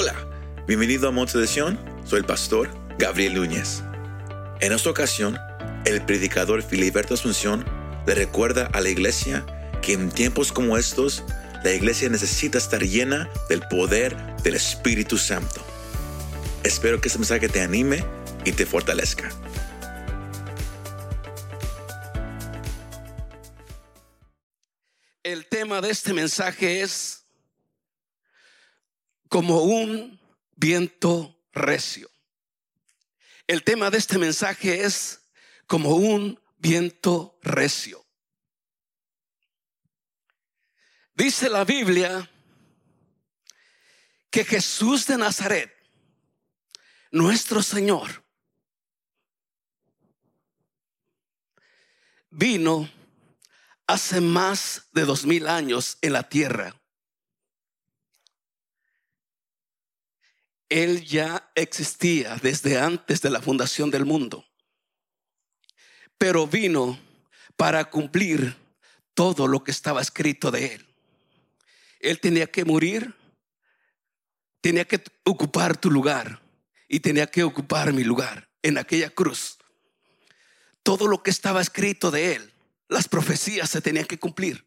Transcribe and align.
Hola, 0.00 0.14
bienvenido 0.64 1.08
a 1.08 1.10
Monte. 1.10 1.44
Soy 1.48 1.76
el 2.12 2.24
pastor 2.24 2.70
Gabriel 3.00 3.34
Núñez. 3.34 3.82
En 4.60 4.70
esta 4.70 4.90
ocasión, 4.90 5.36
el 5.86 6.06
predicador 6.06 6.62
Filiberto 6.62 7.14
Asunción 7.14 7.64
le 8.06 8.14
recuerda 8.14 8.70
a 8.72 8.80
la 8.80 8.90
iglesia 8.90 9.44
que 9.82 9.94
en 9.94 10.12
tiempos 10.12 10.52
como 10.52 10.78
estos, 10.78 11.24
la 11.64 11.72
iglesia 11.72 12.08
necesita 12.10 12.58
estar 12.58 12.80
llena 12.80 13.28
del 13.48 13.60
poder 13.62 14.16
del 14.44 14.54
Espíritu 14.54 15.18
Santo. 15.18 15.60
Espero 16.62 17.00
que 17.00 17.08
este 17.08 17.18
mensaje 17.18 17.48
te 17.48 17.60
anime 17.60 18.04
y 18.44 18.52
te 18.52 18.66
fortalezca. 18.66 19.28
El 25.24 25.44
tema 25.46 25.80
de 25.80 25.90
este 25.90 26.12
mensaje 26.12 26.82
es 26.82 27.17
como 29.28 29.62
un 29.62 30.20
viento 30.56 31.38
recio. 31.52 32.10
El 33.46 33.62
tema 33.62 33.90
de 33.90 33.98
este 33.98 34.18
mensaje 34.18 34.82
es 34.84 35.20
como 35.66 35.96
un 35.96 36.40
viento 36.58 37.38
recio. 37.42 38.04
Dice 41.14 41.48
la 41.48 41.64
Biblia 41.64 42.30
que 44.30 44.44
Jesús 44.44 45.06
de 45.06 45.16
Nazaret, 45.16 45.74
nuestro 47.10 47.62
Señor, 47.62 48.22
vino 52.30 52.88
hace 53.86 54.20
más 54.20 54.88
de 54.92 55.04
dos 55.04 55.24
mil 55.24 55.48
años 55.48 55.98
en 56.02 56.12
la 56.12 56.28
tierra 56.28 56.77
Él 60.68 61.04
ya 61.04 61.50
existía 61.54 62.36
desde 62.42 62.78
antes 62.78 63.22
de 63.22 63.30
la 63.30 63.40
fundación 63.40 63.90
del 63.90 64.04
mundo, 64.04 64.44
pero 66.18 66.46
vino 66.46 66.98
para 67.56 67.88
cumplir 67.88 68.54
todo 69.14 69.46
lo 69.46 69.64
que 69.64 69.70
estaba 69.70 70.02
escrito 70.02 70.50
de 70.50 70.74
Él. 70.74 70.86
Él 72.00 72.20
tenía 72.20 72.46
que 72.46 72.64
morir, 72.64 73.14
tenía 74.60 74.84
que 74.84 75.02
ocupar 75.24 75.76
tu 75.76 75.90
lugar 75.90 76.42
y 76.86 77.00
tenía 77.00 77.26
que 77.26 77.42
ocupar 77.42 77.92
mi 77.92 78.04
lugar 78.04 78.48
en 78.62 78.78
aquella 78.78 79.10
cruz. 79.10 79.58
Todo 80.82 81.06
lo 81.06 81.22
que 81.22 81.30
estaba 81.30 81.60
escrito 81.60 82.10
de 82.10 82.34
Él, 82.34 82.52
las 82.88 83.08
profecías 83.08 83.70
se 83.70 83.80
tenían 83.80 84.06
que 84.06 84.18
cumplir. 84.18 84.66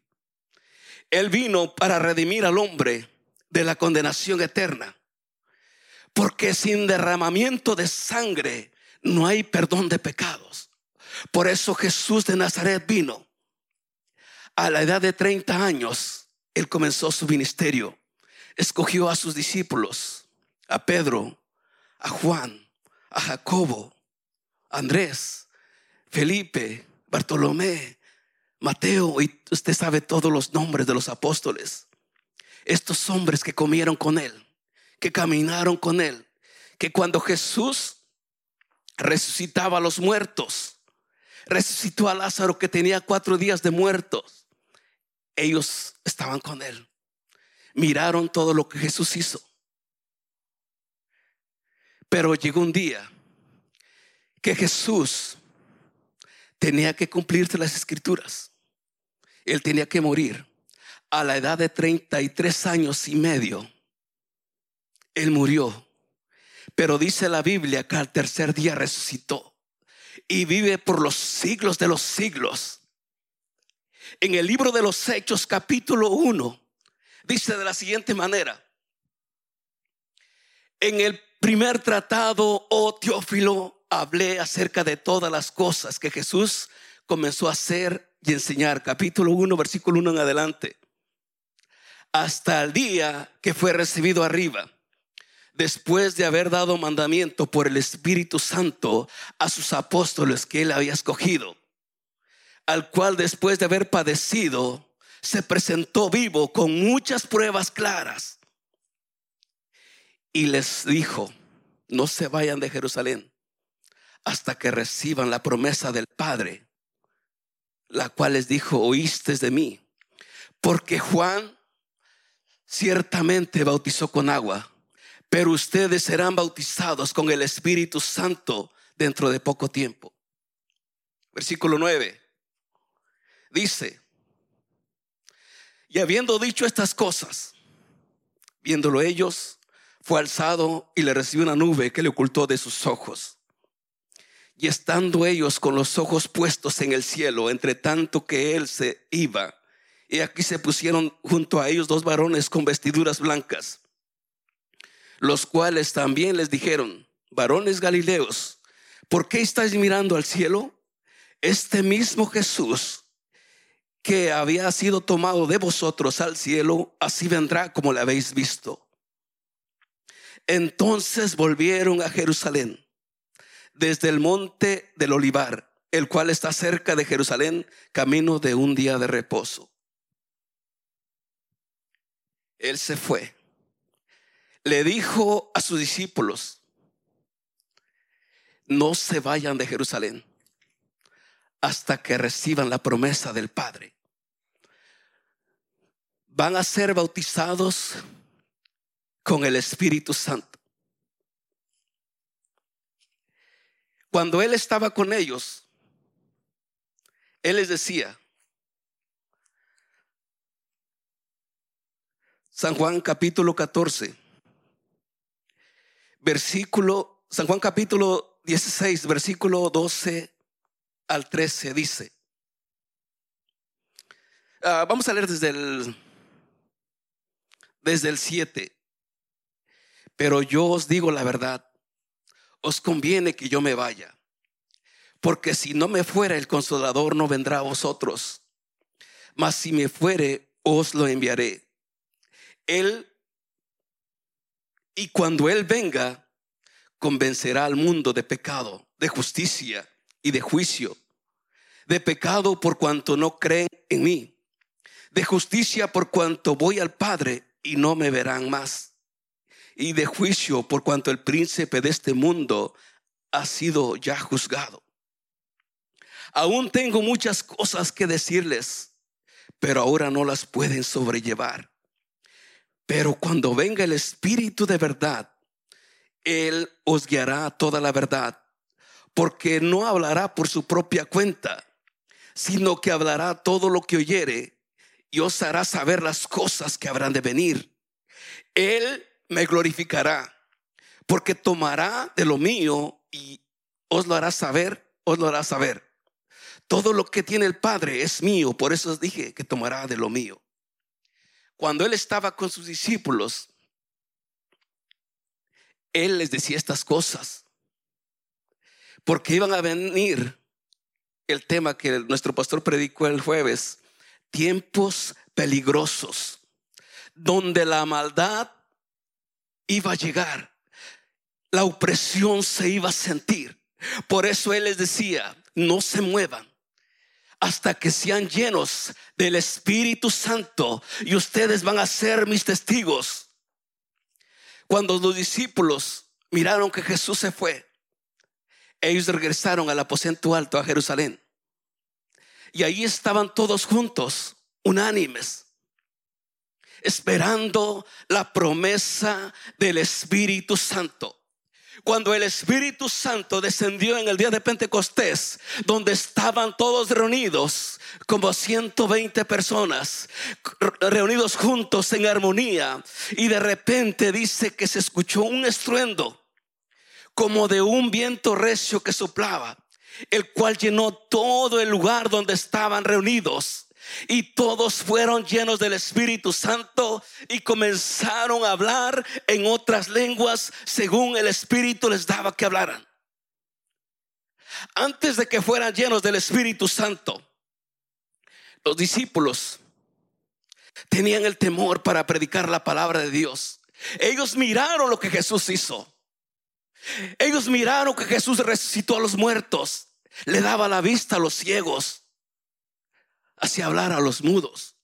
Él 1.10 1.28
vino 1.28 1.74
para 1.74 1.98
redimir 1.98 2.44
al 2.44 2.58
hombre 2.58 3.08
de 3.50 3.64
la 3.64 3.76
condenación 3.76 4.40
eterna 4.40 4.96
porque 6.12 6.54
sin 6.54 6.86
derramamiento 6.86 7.74
de 7.74 7.88
sangre 7.88 8.72
no 9.02 9.26
hay 9.26 9.42
perdón 9.42 9.88
de 9.88 9.98
pecados. 9.98 10.70
Por 11.30 11.48
eso 11.48 11.74
Jesús 11.74 12.24
de 12.24 12.36
Nazaret 12.36 12.84
vino. 12.86 13.26
A 14.54 14.70
la 14.70 14.82
edad 14.82 15.00
de 15.00 15.12
30 15.12 15.64
años, 15.64 16.28
él 16.54 16.68
comenzó 16.68 17.10
su 17.10 17.26
ministerio. 17.26 17.98
Escogió 18.56 19.08
a 19.08 19.16
sus 19.16 19.34
discípulos, 19.34 20.26
a 20.68 20.84
Pedro, 20.84 21.38
a 21.98 22.10
Juan, 22.10 22.68
a 23.10 23.20
Jacobo, 23.20 23.94
a 24.68 24.78
Andrés, 24.78 25.48
Felipe, 26.10 26.86
Bartolomé, 27.06 27.98
Mateo, 28.60 29.20
y 29.22 29.40
usted 29.50 29.72
sabe 29.72 30.02
todos 30.02 30.30
los 30.30 30.52
nombres 30.52 30.86
de 30.86 30.94
los 30.94 31.08
apóstoles. 31.08 31.86
Estos 32.66 33.08
hombres 33.08 33.42
que 33.42 33.54
comieron 33.54 33.96
con 33.96 34.18
él 34.18 34.41
que 35.02 35.10
caminaron 35.10 35.76
con 35.76 36.00
él, 36.00 36.28
que 36.78 36.92
cuando 36.92 37.18
Jesús 37.18 38.04
resucitaba 38.96 39.78
a 39.78 39.80
los 39.80 39.98
muertos, 39.98 40.78
resucitó 41.46 42.08
a 42.08 42.14
Lázaro 42.14 42.56
que 42.56 42.68
tenía 42.68 43.00
cuatro 43.00 43.36
días 43.36 43.62
de 43.62 43.72
muertos, 43.72 44.46
ellos 45.34 45.96
estaban 46.04 46.38
con 46.38 46.62
él, 46.62 46.88
miraron 47.74 48.28
todo 48.28 48.54
lo 48.54 48.68
que 48.68 48.78
Jesús 48.78 49.16
hizo. 49.16 49.42
Pero 52.08 52.36
llegó 52.36 52.60
un 52.60 52.72
día 52.72 53.10
que 54.40 54.54
Jesús 54.54 55.36
tenía 56.60 56.94
que 56.94 57.10
cumplirse 57.10 57.58
las 57.58 57.74
escrituras. 57.74 58.52
Él 59.44 59.62
tenía 59.62 59.88
que 59.88 60.00
morir 60.00 60.46
a 61.10 61.24
la 61.24 61.36
edad 61.36 61.58
de 61.58 61.68
33 61.68 62.66
años 62.66 63.08
y 63.08 63.16
medio. 63.16 63.68
Él 65.14 65.30
murió. 65.30 65.86
Pero 66.74 66.98
dice 66.98 67.28
la 67.28 67.42
Biblia 67.42 67.86
que 67.86 67.96
al 67.96 68.12
tercer 68.12 68.54
día 68.54 68.74
resucitó 68.74 69.54
y 70.28 70.44
vive 70.44 70.78
por 70.78 71.00
los 71.00 71.14
siglos 71.14 71.78
de 71.78 71.88
los 71.88 72.00
siglos. 72.02 72.80
En 74.20 74.34
el 74.34 74.46
libro 74.46 74.72
de 74.72 74.82
los 74.82 75.08
Hechos 75.08 75.46
capítulo 75.46 76.10
1 76.10 76.60
dice 77.24 77.56
de 77.56 77.64
la 77.64 77.74
siguiente 77.74 78.14
manera. 78.14 78.64
En 80.80 81.00
el 81.00 81.20
primer 81.40 81.78
tratado, 81.78 82.66
oh 82.70 82.94
Teófilo, 82.94 83.84
hablé 83.90 84.40
acerca 84.40 84.84
de 84.84 84.96
todas 84.96 85.30
las 85.30 85.52
cosas 85.52 85.98
que 85.98 86.10
Jesús 86.10 86.68
comenzó 87.06 87.48
a 87.48 87.52
hacer 87.52 88.16
y 88.22 88.32
enseñar. 88.32 88.82
Capítulo 88.82 89.32
1, 89.32 89.56
versículo 89.56 89.98
1 90.00 90.10
en 90.12 90.18
adelante. 90.18 90.76
Hasta 92.12 92.62
el 92.62 92.72
día 92.72 93.32
que 93.40 93.54
fue 93.54 93.72
recibido 93.72 94.22
arriba 94.22 94.70
después 95.52 96.16
de 96.16 96.24
haber 96.24 96.50
dado 96.50 96.78
mandamiento 96.78 97.50
por 97.50 97.66
el 97.66 97.76
Espíritu 97.76 98.38
Santo 98.38 99.08
a 99.38 99.48
sus 99.48 99.72
apóstoles 99.72 100.46
que 100.46 100.62
él 100.62 100.72
había 100.72 100.92
escogido, 100.92 101.56
al 102.66 102.90
cual 102.90 103.16
después 103.16 103.58
de 103.58 103.66
haber 103.66 103.90
padecido, 103.90 104.88
se 105.20 105.42
presentó 105.42 106.10
vivo 106.10 106.52
con 106.52 106.72
muchas 106.72 107.26
pruebas 107.26 107.70
claras 107.70 108.40
y 110.32 110.46
les 110.46 110.84
dijo, 110.84 111.32
no 111.88 112.06
se 112.06 112.26
vayan 112.26 112.58
de 112.58 112.70
Jerusalén 112.70 113.32
hasta 114.24 114.56
que 114.56 114.70
reciban 114.70 115.30
la 115.30 115.42
promesa 115.42 115.92
del 115.92 116.06
Padre, 116.06 116.66
la 117.88 118.08
cual 118.08 118.32
les 118.34 118.48
dijo, 118.48 118.80
oíste 118.80 119.36
de 119.36 119.50
mí, 119.50 119.80
porque 120.60 120.98
Juan 120.98 121.56
ciertamente 122.66 123.64
bautizó 123.64 124.08
con 124.08 124.28
agua 124.28 124.71
pero 125.32 125.50
ustedes 125.52 126.02
serán 126.02 126.36
bautizados 126.36 127.14
con 127.14 127.30
el 127.30 127.40
Espíritu 127.40 128.00
Santo 128.00 128.70
dentro 128.98 129.30
de 129.30 129.40
poco 129.40 129.66
tiempo. 129.66 130.12
Versículo 131.32 131.78
9. 131.78 132.20
Dice, 133.50 133.98
y 135.88 136.00
habiendo 136.00 136.38
dicho 136.38 136.66
estas 136.66 136.94
cosas, 136.94 137.54
viéndolo 138.62 139.00
ellos, 139.00 139.58
fue 140.02 140.20
alzado 140.20 140.92
y 140.94 141.00
le 141.00 141.14
recibió 141.14 141.46
una 141.46 141.56
nube 141.56 141.92
que 141.92 142.02
le 142.02 142.10
ocultó 142.10 142.46
de 142.46 142.58
sus 142.58 142.86
ojos. 142.86 143.38
Y 144.58 144.66
estando 144.66 145.24
ellos 145.24 145.58
con 145.58 145.74
los 145.74 145.96
ojos 145.96 146.28
puestos 146.28 146.78
en 146.82 146.92
el 146.92 147.02
cielo, 147.02 147.48
entre 147.48 147.74
tanto 147.74 148.26
que 148.26 148.54
él 148.54 148.68
se 148.68 149.06
iba, 149.10 149.54
y 150.08 150.20
aquí 150.20 150.42
se 150.42 150.58
pusieron 150.58 151.16
junto 151.22 151.58
a 151.58 151.70
ellos 151.70 151.88
dos 151.88 152.04
varones 152.04 152.50
con 152.50 152.66
vestiduras 152.66 153.18
blancas 153.18 153.81
los 155.22 155.46
cuales 155.46 155.92
también 155.92 156.36
les 156.36 156.50
dijeron, 156.50 157.06
varones 157.30 157.80
Galileos, 157.80 158.58
¿por 159.08 159.28
qué 159.28 159.40
estáis 159.40 159.72
mirando 159.72 160.16
al 160.16 160.24
cielo? 160.24 160.74
Este 161.40 161.84
mismo 161.84 162.26
Jesús 162.26 163.04
que 164.02 164.32
había 164.32 164.72
sido 164.72 165.00
tomado 165.00 165.46
de 165.46 165.58
vosotros 165.58 166.20
al 166.20 166.36
cielo, 166.36 166.96
así 166.98 167.28
vendrá 167.28 167.72
como 167.72 167.92
le 167.92 168.00
habéis 168.00 168.34
visto. 168.34 168.84
Entonces 170.48 171.36
volvieron 171.36 172.02
a 172.02 172.10
Jerusalén 172.10 172.84
desde 173.74 174.08
el 174.08 174.18
monte 174.18 174.90
del 174.96 175.12
olivar, 175.12 175.72
el 175.92 176.08
cual 176.08 176.30
está 176.30 176.52
cerca 176.52 176.96
de 176.96 177.04
Jerusalén, 177.04 177.64
camino 177.92 178.40
de 178.40 178.56
un 178.56 178.74
día 178.74 178.98
de 178.98 179.06
reposo. 179.06 179.70
Él 182.58 182.76
se 182.76 182.96
fue 182.96 183.36
le 184.64 184.84
dijo 184.84 185.50
a 185.54 185.60
sus 185.60 185.78
discípulos, 185.78 186.60
no 188.66 188.94
se 188.94 189.20
vayan 189.20 189.58
de 189.58 189.66
Jerusalén 189.66 190.24
hasta 191.60 192.02
que 192.02 192.18
reciban 192.18 192.70
la 192.70 192.82
promesa 192.82 193.32
del 193.32 193.48
Padre. 193.48 193.94
Van 196.26 196.56
a 196.56 196.64
ser 196.64 196.94
bautizados 196.94 197.94
con 199.22 199.44
el 199.44 199.56
Espíritu 199.56 200.14
Santo. 200.14 200.58
Cuando 204.10 204.42
Él 204.42 204.54
estaba 204.54 204.90
con 204.90 205.12
ellos, 205.12 205.66
Él 207.42 207.56
les 207.56 207.68
decía, 207.68 208.18
San 212.50 212.74
Juan 212.74 213.00
capítulo 213.00 213.54
14, 213.54 214.21
versículo, 216.22 217.26
San 217.28 217.46
Juan 217.46 217.60
capítulo 217.60 218.40
16, 218.44 219.06
versículo 219.06 219.68
12 219.68 220.32
al 221.08 221.28
13 221.28 221.74
dice. 221.74 222.12
Ah, 224.62 224.86
vamos 224.88 225.08
a 225.08 225.12
leer 225.12 225.26
desde 225.26 225.48
el, 225.50 225.96
desde 227.82 228.08
el 228.08 228.18
7. 228.18 228.74
Pero 230.16 230.42
yo 230.42 230.66
os 230.66 230.88
digo 230.88 231.10
la 231.10 231.24
verdad, 231.24 231.68
os 232.60 232.80
conviene 232.80 233.34
que 233.34 233.48
yo 233.48 233.60
me 233.60 233.74
vaya, 233.74 234.16
porque 235.20 235.54
si 235.54 235.74
no 235.74 235.88
me 235.88 236.04
fuera 236.04 236.36
el 236.36 236.46
consolador 236.46 237.16
no 237.16 237.26
vendrá 237.26 237.58
a 237.58 237.62
vosotros, 237.62 238.42
mas 239.34 239.56
si 239.56 239.72
me 239.72 239.88
fuere 239.88 240.52
os 240.62 240.94
lo 240.94 241.08
enviaré. 241.08 241.68
Él, 242.66 243.11
y 244.94 245.08
cuando 245.08 245.48
Él 245.48 245.64
venga, 245.64 246.28
convencerá 246.98 247.64
al 247.64 247.76
mundo 247.76 248.12
de 248.12 248.22
pecado, 248.22 248.88
de 248.98 249.08
justicia 249.08 249.88
y 250.22 250.30
de 250.30 250.40
juicio, 250.40 250.96
de 251.86 252.00
pecado 252.00 252.60
por 252.60 252.78
cuanto 252.78 253.16
no 253.16 253.38
creen 253.38 253.68
en 253.88 254.02
mí, 254.02 254.38
de 255.10 255.24
justicia 255.24 255.90
por 255.90 256.10
cuanto 256.10 256.54
voy 256.54 256.78
al 256.78 256.94
Padre 256.94 257.56
y 257.62 257.76
no 257.76 257.96
me 257.96 258.10
verán 258.10 258.48
más, 258.50 258.94
y 259.74 259.94
de 259.94 260.06
juicio 260.06 260.62
por 260.62 260.84
cuanto 260.84 261.10
el 261.10 261.22
príncipe 261.22 261.80
de 261.80 261.88
este 261.88 262.14
mundo 262.14 262.74
ha 263.32 263.46
sido 263.46 263.96
ya 263.96 264.18
juzgado. 264.18 264.84
Aún 266.34 266.70
tengo 266.70 267.02
muchas 267.02 267.42
cosas 267.42 267.90
que 267.92 268.06
decirles, 268.06 268.94
pero 269.58 269.82
ahora 269.82 270.10
no 270.10 270.24
las 270.24 270.46
pueden 270.46 270.84
sobrellevar. 270.84 271.71
Pero 272.86 273.14
cuando 273.14 273.54
venga 273.54 273.84
el 273.84 273.92
Espíritu 273.92 274.66
de 274.66 274.78
verdad, 274.78 275.32
Él 276.24 276.68
os 276.84 277.06
guiará 277.06 277.50
toda 277.50 277.80
la 277.80 277.92
verdad, 277.92 278.40
porque 279.14 279.60
no 279.60 279.86
hablará 279.86 280.34
por 280.34 280.48
su 280.48 280.66
propia 280.66 281.04
cuenta, 281.04 281.64
sino 282.34 282.80
que 282.80 282.90
hablará 282.90 283.34
todo 283.42 283.70
lo 283.70 283.82
que 283.82 283.98
oyere 283.98 284.58
y 285.10 285.20
os 285.20 285.42
hará 285.42 285.64
saber 285.64 286.02
las 286.02 286.26
cosas 286.26 286.78
que 286.78 286.88
habrán 286.88 287.12
de 287.12 287.20
venir. 287.20 287.76
Él 288.54 289.06
me 289.28 289.46
glorificará, 289.46 290.34
porque 291.06 291.34
tomará 291.34 292.12
de 292.16 292.24
lo 292.24 292.38
mío 292.38 293.00
y 293.10 293.42
os 293.88 294.06
lo 294.06 294.14
hará 294.14 294.30
saber, 294.30 294.90
os 295.04 295.18
lo 295.18 295.28
hará 295.28 295.44
saber. 295.44 295.90
Todo 296.66 296.92
lo 296.92 297.04
que 297.04 297.22
tiene 297.22 297.44
el 297.44 297.56
Padre 297.56 298.02
es 298.02 298.22
mío, 298.22 298.54
por 298.54 298.72
eso 298.72 298.90
os 298.90 299.00
dije 299.00 299.34
que 299.34 299.44
tomará 299.44 299.86
de 299.86 299.96
lo 299.96 300.08
mío 300.08 300.41
cuando 301.56 301.86
él 301.86 301.92
estaba 301.92 302.34
con 302.36 302.50
sus 302.50 302.66
discípulos, 302.66 303.48
él 305.92 306.18
les 306.18 306.30
decía 306.30 306.56
estas 306.56 306.84
cosas. 306.84 307.44
Porque 309.04 309.34
iban 309.34 309.52
a 309.52 309.60
venir 309.60 310.38
el 311.26 311.44
tema 311.46 311.76
que 311.76 312.00
nuestro 312.00 312.34
pastor 312.34 312.62
predicó 312.62 313.06
el 313.06 313.20
jueves, 313.20 313.78
tiempos 314.30 315.14
peligrosos, 315.34 316.40
donde 317.14 317.64
la 317.64 317.84
maldad 317.86 318.50
iba 319.66 319.92
a 319.92 319.96
llegar, 319.96 320.54
la 321.50 321.64
opresión 321.64 322.42
se 322.42 322.68
iba 322.68 322.88
a 322.88 322.92
sentir. 322.92 323.60
Por 324.08 324.26
eso 324.26 324.52
él 324.52 324.64
les 324.64 324.78
decía, 324.78 325.36
no 325.54 325.80
se 325.80 326.00
muevan 326.00 326.51
hasta 327.42 327.74
que 327.74 327.90
sean 327.90 328.28
llenos 328.28 328.92
del 329.16 329.34
Espíritu 329.34 330.10
Santo 330.10 330.80
y 331.00 331.16
ustedes 331.16 331.64
van 331.64 331.80
a 331.80 331.88
ser 331.88 332.28
mis 332.28 332.44
testigos. 332.44 333.30
Cuando 334.68 334.96
los 335.00 335.16
discípulos 335.16 336.04
miraron 336.30 336.70
que 336.70 336.82
Jesús 336.82 337.18
se 337.18 337.32
fue, 337.32 337.68
ellos 338.80 339.08
regresaron 339.08 339.68
al 339.68 339.80
aposento 339.80 340.36
alto 340.36 340.56
a 340.56 340.62
Jerusalén. 340.62 341.20
Y 342.52 342.62
ahí 342.62 342.84
estaban 342.84 343.34
todos 343.34 343.64
juntos, 343.64 344.36
unánimes, 344.62 345.46
esperando 346.82 347.84
la 348.06 348.32
promesa 348.32 349.34
del 349.58 349.78
Espíritu 349.78 350.56
Santo 350.56 351.21
cuando 351.84 352.14
el 352.14 352.22
Espíritu 352.22 352.88
Santo 352.88 353.40
descendió 353.40 353.98
en 353.98 354.08
el 354.08 354.16
día 354.16 354.30
de 354.30 354.40
Pentecostés, 354.40 355.40
donde 355.66 355.92
estaban 355.92 356.56
todos 356.56 356.90
reunidos, 356.90 357.80
como 358.06 358.32
120 358.32 359.24
personas, 359.24 360.08
reunidos 360.80 361.36
juntos 361.36 361.92
en 361.92 362.06
armonía, 362.06 362.82
y 363.12 363.28
de 363.28 363.40
repente 363.40 364.12
dice 364.12 364.54
que 364.54 364.68
se 364.68 364.78
escuchó 364.78 365.22
un 365.22 365.44
estruendo, 365.44 366.24
como 367.14 367.48
de 367.48 367.62
un 367.62 367.90
viento 367.90 368.34
recio 368.34 368.80
que 368.80 368.92
soplaba, 368.92 369.58
el 370.10 370.32
cual 370.32 370.56
llenó 370.56 370.92
todo 370.92 371.60
el 371.60 371.68
lugar 371.68 372.08
donde 372.08 372.34
estaban 372.34 372.84
reunidos. 372.84 373.66
Y 374.08 374.34
todos 374.34 374.74
fueron 374.74 375.24
llenos 375.24 375.58
del 375.58 375.72
Espíritu 375.72 376.32
Santo 376.32 377.02
y 377.28 377.40
comenzaron 377.40 378.44
a 378.44 378.52
hablar 378.52 379.04
en 379.26 379.46
otras 379.46 379.88
lenguas 379.88 380.52
según 380.64 381.16
el 381.16 381.26
Espíritu 381.26 381.90
les 381.90 382.06
daba 382.06 382.36
que 382.36 382.44
hablaran. 382.44 382.86
Antes 384.74 385.16
de 385.16 385.26
que 385.26 385.42
fueran 385.42 385.74
llenos 385.74 386.02
del 386.02 386.14
Espíritu 386.14 386.68
Santo, 386.68 387.22
los 388.64 388.76
discípulos 388.76 389.58
tenían 390.88 391.24
el 391.24 391.38
temor 391.38 391.82
para 391.82 392.06
predicar 392.06 392.48
la 392.48 392.64
palabra 392.64 393.00
de 393.00 393.10
Dios. 393.10 393.60
Ellos 393.98 394.36
miraron 394.36 394.90
lo 394.90 394.98
que 394.98 395.10
Jesús 395.10 395.48
hizo. 395.48 395.92
Ellos 397.18 397.48
miraron 397.48 397.94
que 397.94 398.04
Jesús 398.04 398.38
resucitó 398.38 398.96
a 398.96 399.00
los 399.00 399.16
muertos, 399.16 399.88
le 400.24 400.40
daba 400.40 400.68
la 400.68 400.80
vista 400.80 401.16
a 401.16 401.18
los 401.20 401.34
ciegos 401.34 402.01
hacía 403.42 403.66
hablar 403.66 403.92
a 403.92 404.00
los 404.00 404.22
mudos. 404.22 404.76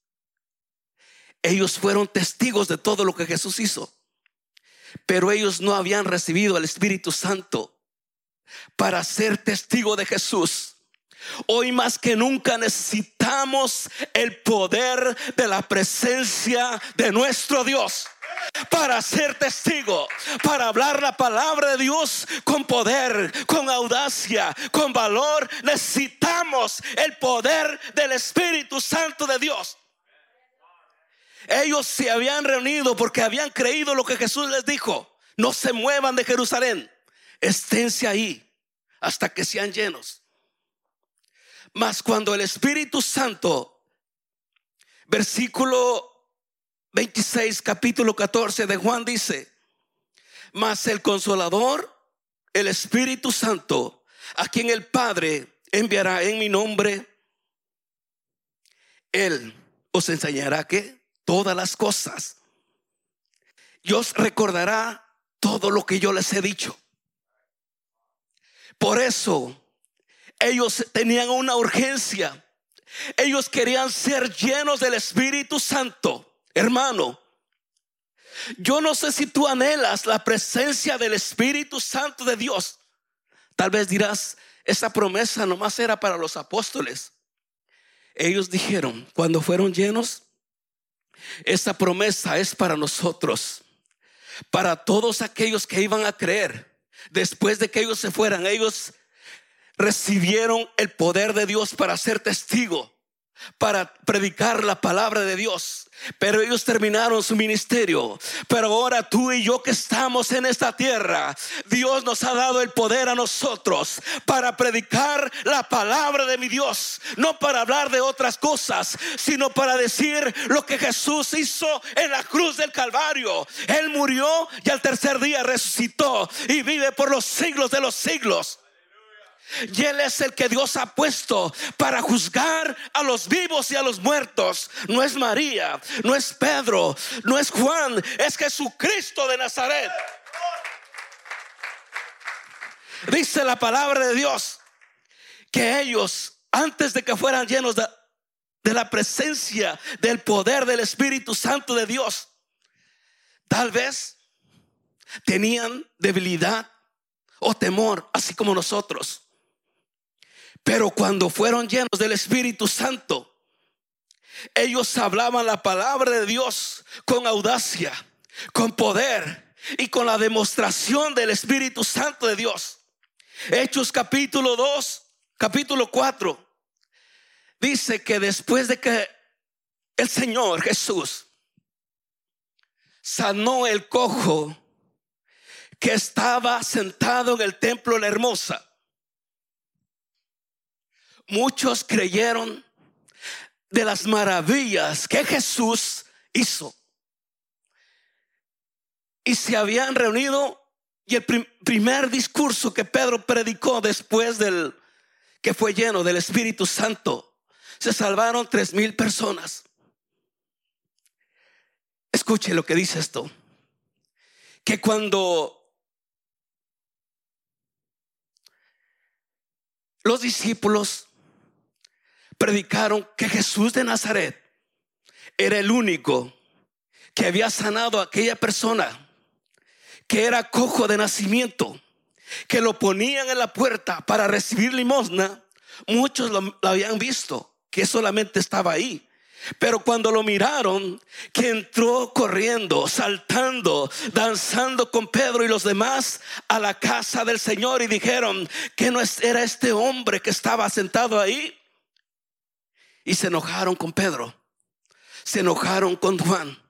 Ellos 1.43 1.79
fueron 1.79 2.09
testigos 2.09 2.69
de 2.69 2.77
todo 2.77 3.05
lo 3.05 3.15
que 3.15 3.25
Jesús 3.25 3.61
hizo, 3.61 3.91
pero 5.07 5.31
ellos 5.31 5.61
no 5.61 5.75
habían 5.75 6.05
recibido 6.05 6.57
al 6.57 6.65
Espíritu 6.65 7.13
Santo 7.13 7.81
para 8.77 9.03
ser 9.05 9.39
testigo 9.39 9.97
de 9.97 10.05
Jesús. 10.05 10.75
Hoy 11.47 11.73
más 11.73 11.99
que 11.99 12.17
nunca 12.17 12.59
necesitamos 12.59 13.89
el 14.13 14.41
poder 14.43 15.17
de 15.37 15.47
la 15.47 15.63
presencia 15.63 16.81
de 16.97 17.13
nuestro 17.13 17.65
Dios 17.65 18.09
para 18.71 19.01
ser 19.03 19.35
testigo, 19.39 20.09
para 20.43 20.69
hablar 20.69 21.03
la 21.03 21.17
palabra 21.17 21.73
de 21.73 21.85
Dios 21.85 22.27
con 22.45 22.65
poder, 22.65 23.33
con 23.47 23.69
audacia, 23.69 24.55
con 24.71 24.93
valor. 24.93 25.49
Necesitamos 25.63 26.83
el 26.97 27.17
poder 27.19 27.79
del 27.95 28.13
Espíritu 28.13 28.81
Santo 28.81 29.27
de 29.27 29.39
Dios. 29.39 29.77
Ellos 31.49 31.87
se 31.87 32.11
habían 32.11 32.45
reunido 32.45 32.95
porque 32.95 33.23
habían 33.23 33.51
creído 33.51 33.95
lo 33.95 34.05
que 34.05 34.17
Jesús 34.17 34.51
les 34.51 34.65
dijo. 34.65 35.17
No 35.37 35.53
se 35.53 35.73
muevan 35.73 36.17
de 36.17 36.25
Jerusalén, 36.25 36.91
esténse 37.41 38.07
ahí 38.07 38.45
hasta 39.01 39.29
que 39.29 39.45
sean 39.45 39.73
llenos. 39.73 40.23
Mas 41.73 42.03
cuando 42.03 42.35
el 42.35 42.41
Espíritu 42.41 43.01
Santo, 43.01 43.85
versículo 45.07 46.18
26, 46.99 47.63
capítulo 47.63 48.17
14 48.17 48.67
de 48.67 48.77
Juan 48.77 49.05
dice, 49.05 49.49
mas 50.53 50.85
el 50.89 51.01
consolador, 51.01 51.97
el 52.53 52.67
Espíritu 52.67 53.31
Santo, 53.31 54.05
a 54.35 54.49
quien 54.49 54.69
el 54.69 54.85
Padre 54.85 55.61
enviará 55.71 56.25
en 56.25 56.41
mi 56.41 56.49
nombre, 56.49 57.07
Él 59.13 59.55
os 59.93 60.09
enseñará 60.09 60.65
que 60.65 61.01
todas 61.25 61.55
las 61.55 61.77
cosas. 61.77 62.39
Y 63.81 63.93
os 63.93 64.13
recordará 64.15 65.15
todo 65.39 65.71
lo 65.71 65.87
que 65.87 66.01
yo 66.01 66.13
les 66.13 66.33
he 66.33 66.43
dicho. 66.43 66.77
Por 68.77 69.01
eso 69.01 69.57
ellos 70.41 70.85
tenían 70.91 71.31
una 71.31 71.55
urgencia. 71.55 72.45
Ellos 73.17 73.49
querían 73.49 73.93
ser 73.93 74.35
llenos 74.35 74.81
del 74.81 74.95
Espíritu 74.95 75.61
Santo. 75.61 76.28
Hermano, 76.59 77.21
yo 78.57 78.81
no 78.81 78.97
sé 78.97 79.13
si 79.13 79.27
tú 79.27 79.47
anhelas 79.47 80.07
la 80.07 80.25
presencia 80.25 80.99
del 80.99 81.13
Espíritu 81.13 81.79
Santo 81.79 82.25
de 82.25 82.37
Dios. 82.37 82.81
Tal 83.55 83.71
vez 83.71 83.89
dirás, 83.89 84.37
esa 84.65 84.93
promesa 84.93 85.47
nomás 85.47 85.79
era 85.79 86.01
para 86.01 86.17
los 86.17 86.37
apóstoles. 86.37 87.13
Ellos 88.17 88.51
dijeron, 88.51 89.09
cuando 89.15 89.41
fueron 89.41 89.73
llenos, 89.73 90.25
esa 91.45 91.79
promesa 91.79 92.39
es 92.39 92.57
para 92.57 92.77
nosotros, 92.77 93.63
para 94.51 94.75
todos 94.75 95.23
aquellos 95.23 95.65
que 95.65 95.81
iban 95.81 96.07
a 96.07 96.13
creer. 96.13 96.77
Después 97.11 97.61
de 97.61 97.71
que 97.71 97.83
ellos 97.83 98.01
se 98.01 98.11
fueran, 98.11 98.49
ellos 98.49 98.95
recibieron 99.77 100.69
el 100.77 100.91
poder 100.91 101.35
de 101.35 101.47
Dios 101.47 101.77
para 101.77 101.97
ser 101.97 102.19
testigo 102.19 102.98
para 103.59 103.93
predicar 104.05 104.65
la 104.65 104.81
palabra 104.81 105.21
de 105.23 105.37
Dios. 105.37 105.89
Pero 106.19 106.41
ellos 106.41 106.65
terminaron 106.65 107.23
su 107.23 107.35
ministerio. 107.35 108.19
Pero 108.47 108.69
ahora 108.69 109.03
tú 109.03 109.33
y 109.33 109.43
yo 109.43 109.63
que 109.63 109.73
estamos 109.73 110.31
en 110.33 110.47
esta 110.47 110.77
tierra, 110.77 111.37
Dios 111.67 112.05
nos 112.05 112.23
ha 112.23 112.35
dado 112.35 112.61
el 112.61 112.71
poder 112.71 113.09
a 113.09 113.15
nosotros 113.15 114.01
para 114.25 114.57
predicar 114.57 115.31
la 115.45 115.69
palabra 115.69 116.25
de 116.27 116.39
mi 116.39 116.49
Dios. 116.49 117.01
No 117.17 117.39
para 117.39 117.63
hablar 117.63 117.91
de 117.91 118.01
otras 118.01 118.39
cosas, 118.39 118.97
sino 119.17 119.51
para 119.51 119.77
decir 119.77 120.35
lo 120.49 120.65
que 120.65 120.79
Jesús 120.79 121.35
hizo 121.35 121.83
en 121.97 122.11
la 122.11 122.23
cruz 122.23 122.57
del 122.57 122.73
Calvario. 122.73 123.47
Él 123.67 123.89
murió 123.91 124.49
y 124.63 124.71
al 124.71 124.81
tercer 124.81 125.19
día 125.19 125.43
resucitó 125.43 126.31
y 126.49 126.63
vive 126.63 126.93
por 126.93 127.11
los 127.11 127.25
siglos 127.25 127.71
de 127.71 127.81
los 127.81 127.95
siglos. 127.95 128.61
Y 129.75 129.85
Él 129.85 130.01
es 130.01 130.21
el 130.21 130.35
que 130.35 130.49
Dios 130.49 130.77
ha 130.77 130.95
puesto 130.95 131.55
para 131.77 132.03
juzgar 132.03 132.77
a 132.93 133.03
los 133.03 133.29
vivos 133.29 133.71
y 133.71 133.77
a 133.77 133.83
los 133.83 133.99
muertos. 134.01 134.71
No 134.89 135.03
es 135.03 135.15
María, 135.15 135.81
no 136.05 136.15
es 136.15 136.33
Pedro, 136.35 136.97
no 137.25 137.39
es 137.39 137.51
Juan, 137.51 138.03
es 138.19 138.37
Jesucristo 138.37 139.27
de 139.27 139.39
Nazaret. 139.39 139.91
Dice 143.11 143.45
la 143.45 143.59
palabra 143.59 144.07
de 144.09 144.15
Dios 144.15 144.59
que 145.51 145.81
ellos, 145.81 146.41
antes 146.53 146.93
de 146.93 147.03
que 147.03 147.17
fueran 147.17 147.47
llenos 147.47 147.75
de, 147.75 147.87
de 148.63 148.75
la 148.75 148.91
presencia, 148.91 149.79
del 150.01 150.21
poder 150.21 150.67
del 150.67 150.81
Espíritu 150.81 151.35
Santo 151.35 151.75
de 151.75 151.87
Dios, 151.87 152.29
tal 153.49 153.71
vez 153.71 154.19
tenían 155.25 155.89
debilidad 155.99 156.71
o 157.41 157.55
temor, 157.55 158.11
así 158.13 158.35
como 158.35 158.55
nosotros. 158.55 159.28
Pero 160.69 160.91
cuando 160.91 161.31
fueron 161.31 161.67
llenos 161.67 161.99
del 161.99 162.13
Espíritu 162.13 162.69
Santo, 162.69 163.35
ellos 164.55 164.99
hablaban 164.99 165.47
la 165.47 165.63
palabra 165.63 166.11
de 166.11 166.27
Dios 166.27 166.85
con 167.07 167.27
audacia, 167.27 167.91
con 168.53 168.77
poder 168.77 169.55
y 169.79 169.89
con 169.89 170.05
la 170.05 170.19
demostración 170.19 171.15
del 171.15 171.31
Espíritu 171.31 171.85
Santo 171.85 172.27
de 172.27 172.37
Dios. 172.37 172.81
Hechos 173.51 173.91
capítulo 173.91 174.57
2, 174.57 175.03
capítulo 175.39 175.91
4, 175.91 176.39
dice 177.61 178.05
que 178.05 178.21
después 178.21 178.69
de 178.69 178.79
que 178.79 179.09
el 179.97 180.11
Señor 180.11 180.61
Jesús 180.61 181.29
sanó 183.01 183.67
el 183.67 183.89
cojo 183.89 184.55
que 185.79 185.95
estaba 185.95 186.63
sentado 186.63 187.37
en 187.37 187.41
el 187.41 187.59
templo 187.59 187.99
la 187.99 188.09
hermosa, 188.09 188.68
muchos 191.29 191.85
creyeron 191.85 192.65
de 193.71 193.85
las 193.85 194.07
maravillas 194.07 195.07
que 195.07 195.25
Jesús 195.25 196.07
hizo. 196.33 196.75
Y 199.25 199.35
se 199.35 199.57
habían 199.57 199.95
reunido 199.95 200.63
y 201.07 201.17
el 201.17 201.25
primer 201.65 202.11
discurso 202.11 202.75
que 202.75 202.85
Pedro 202.85 203.25
predicó 203.25 203.81
después 203.81 204.39
del 204.39 204.75
que 205.41 205.55
fue 205.55 205.73
lleno 205.73 206.05
del 206.05 206.17
Espíritu 206.17 206.67
Santo, 206.67 207.35
se 207.79 207.93
salvaron 207.93 208.49
tres 208.51 208.75
mil 208.75 208.95
personas. 208.95 209.65
Escuche 212.13 212.53
lo 212.53 212.65
que 212.65 212.75
dice 212.75 212.99
esto. 212.99 213.31
Que 214.65 214.81
cuando 214.81 215.59
los 220.05 220.21
discípulos 220.21 221.08
predicaron 222.39 223.07
que 223.17 223.29
Jesús 223.29 223.73
de 223.73 223.85
Nazaret 223.85 224.41
era 225.37 225.59
el 225.59 225.71
único 225.71 226.33
que 227.15 227.27
había 227.27 227.51
sanado 227.51 228.01
a 228.01 228.05
aquella 228.05 228.37
persona 228.37 229.09
que 230.09 230.25
era 230.25 230.51
cojo 230.51 230.89
de 230.89 230.97
nacimiento, 230.97 231.81
que 232.49 232.61
lo 232.61 232.79
ponían 232.79 233.29
en 233.29 233.39
la 233.39 233.53
puerta 233.53 234.01
para 234.01 234.27
recibir 234.27 234.73
limosna. 234.73 235.45
Muchos 235.87 236.31
lo, 236.31 236.59
habían 236.63 236.99
visto, 236.99 237.55
que 237.71 237.87
solamente 237.87 238.41
estaba 238.41 238.73
ahí. 238.73 239.07
Pero 239.59 239.81
cuando 239.81 240.11
lo 240.11 240.23
miraron, 240.23 241.01
que 241.33 241.51
entró 241.51 242.13
corriendo, 242.13 242.89
saltando, 242.89 243.91
danzando 244.13 244.91
con 244.91 245.07
Pedro 245.09 245.45
y 245.45 245.49
los 245.49 245.63
demás 245.63 246.21
a 246.49 246.59
la 246.59 246.75
casa 246.75 247.25
del 247.25 247.39
Señor 247.39 247.83
y 247.83 247.87
dijeron 247.87 248.49
que 248.75 248.91
no 248.91 249.01
era 249.21 249.43
este 249.43 249.73
hombre 249.73 250.21
que 250.21 250.31
estaba 250.31 250.69
sentado 250.71 251.21
ahí. 251.21 251.58
Y 253.09 253.15
se 253.15 253.29
enojaron 253.29 253.75
con 253.75 253.91
Pedro. 253.91 254.35
Se 255.25 255.41
enojaron 255.41 255.97
con 255.97 256.19
Juan. 256.19 256.63